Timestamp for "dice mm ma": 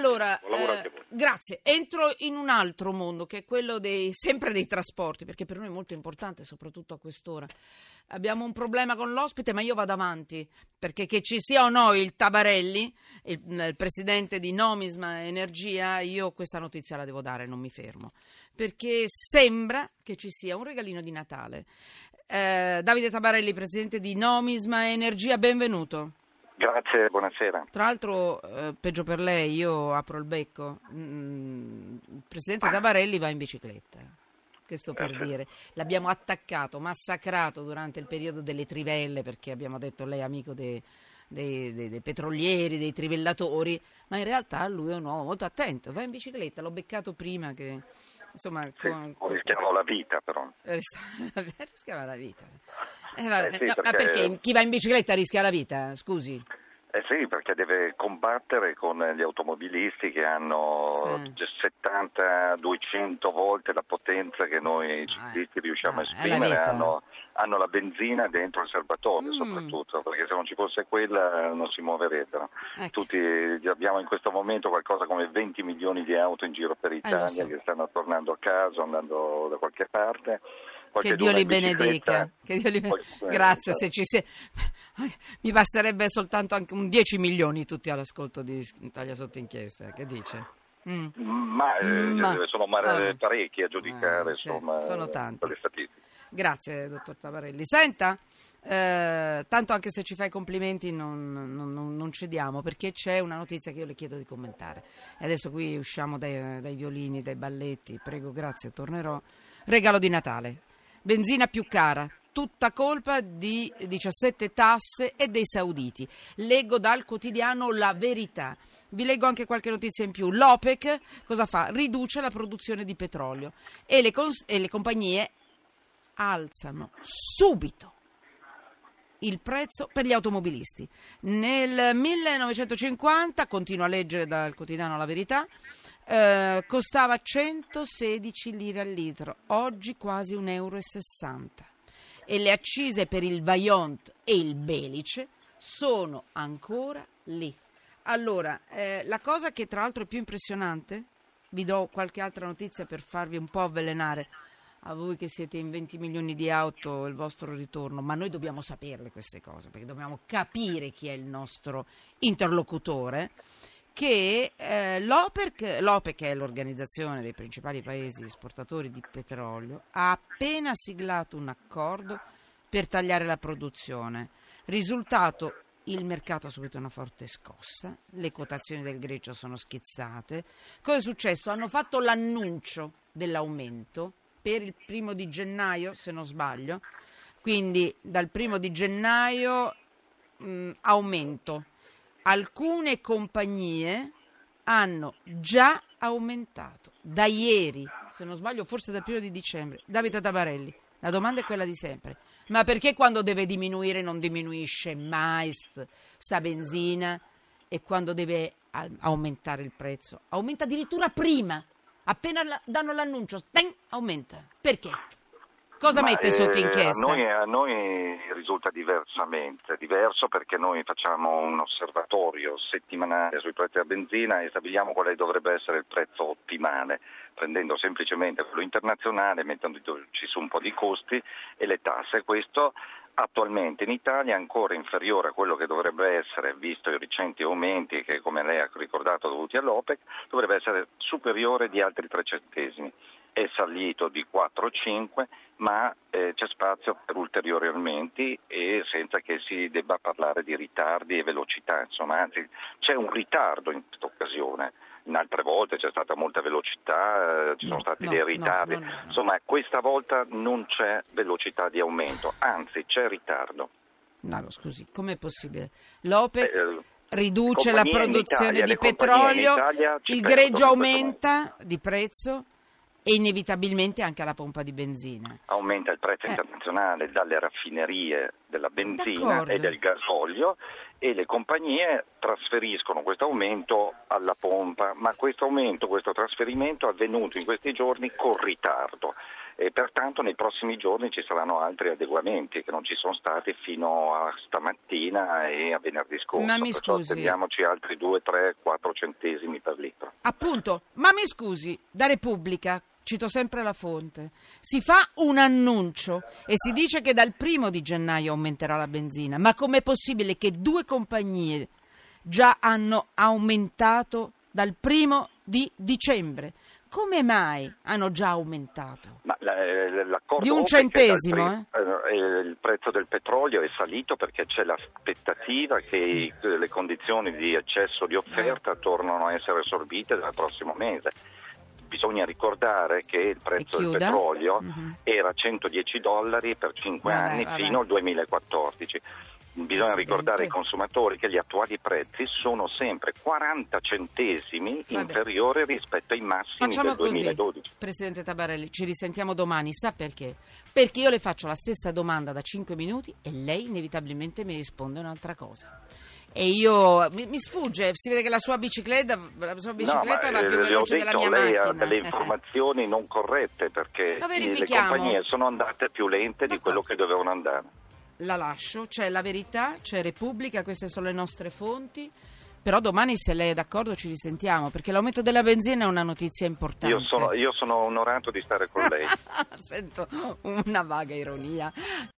90.06-91.78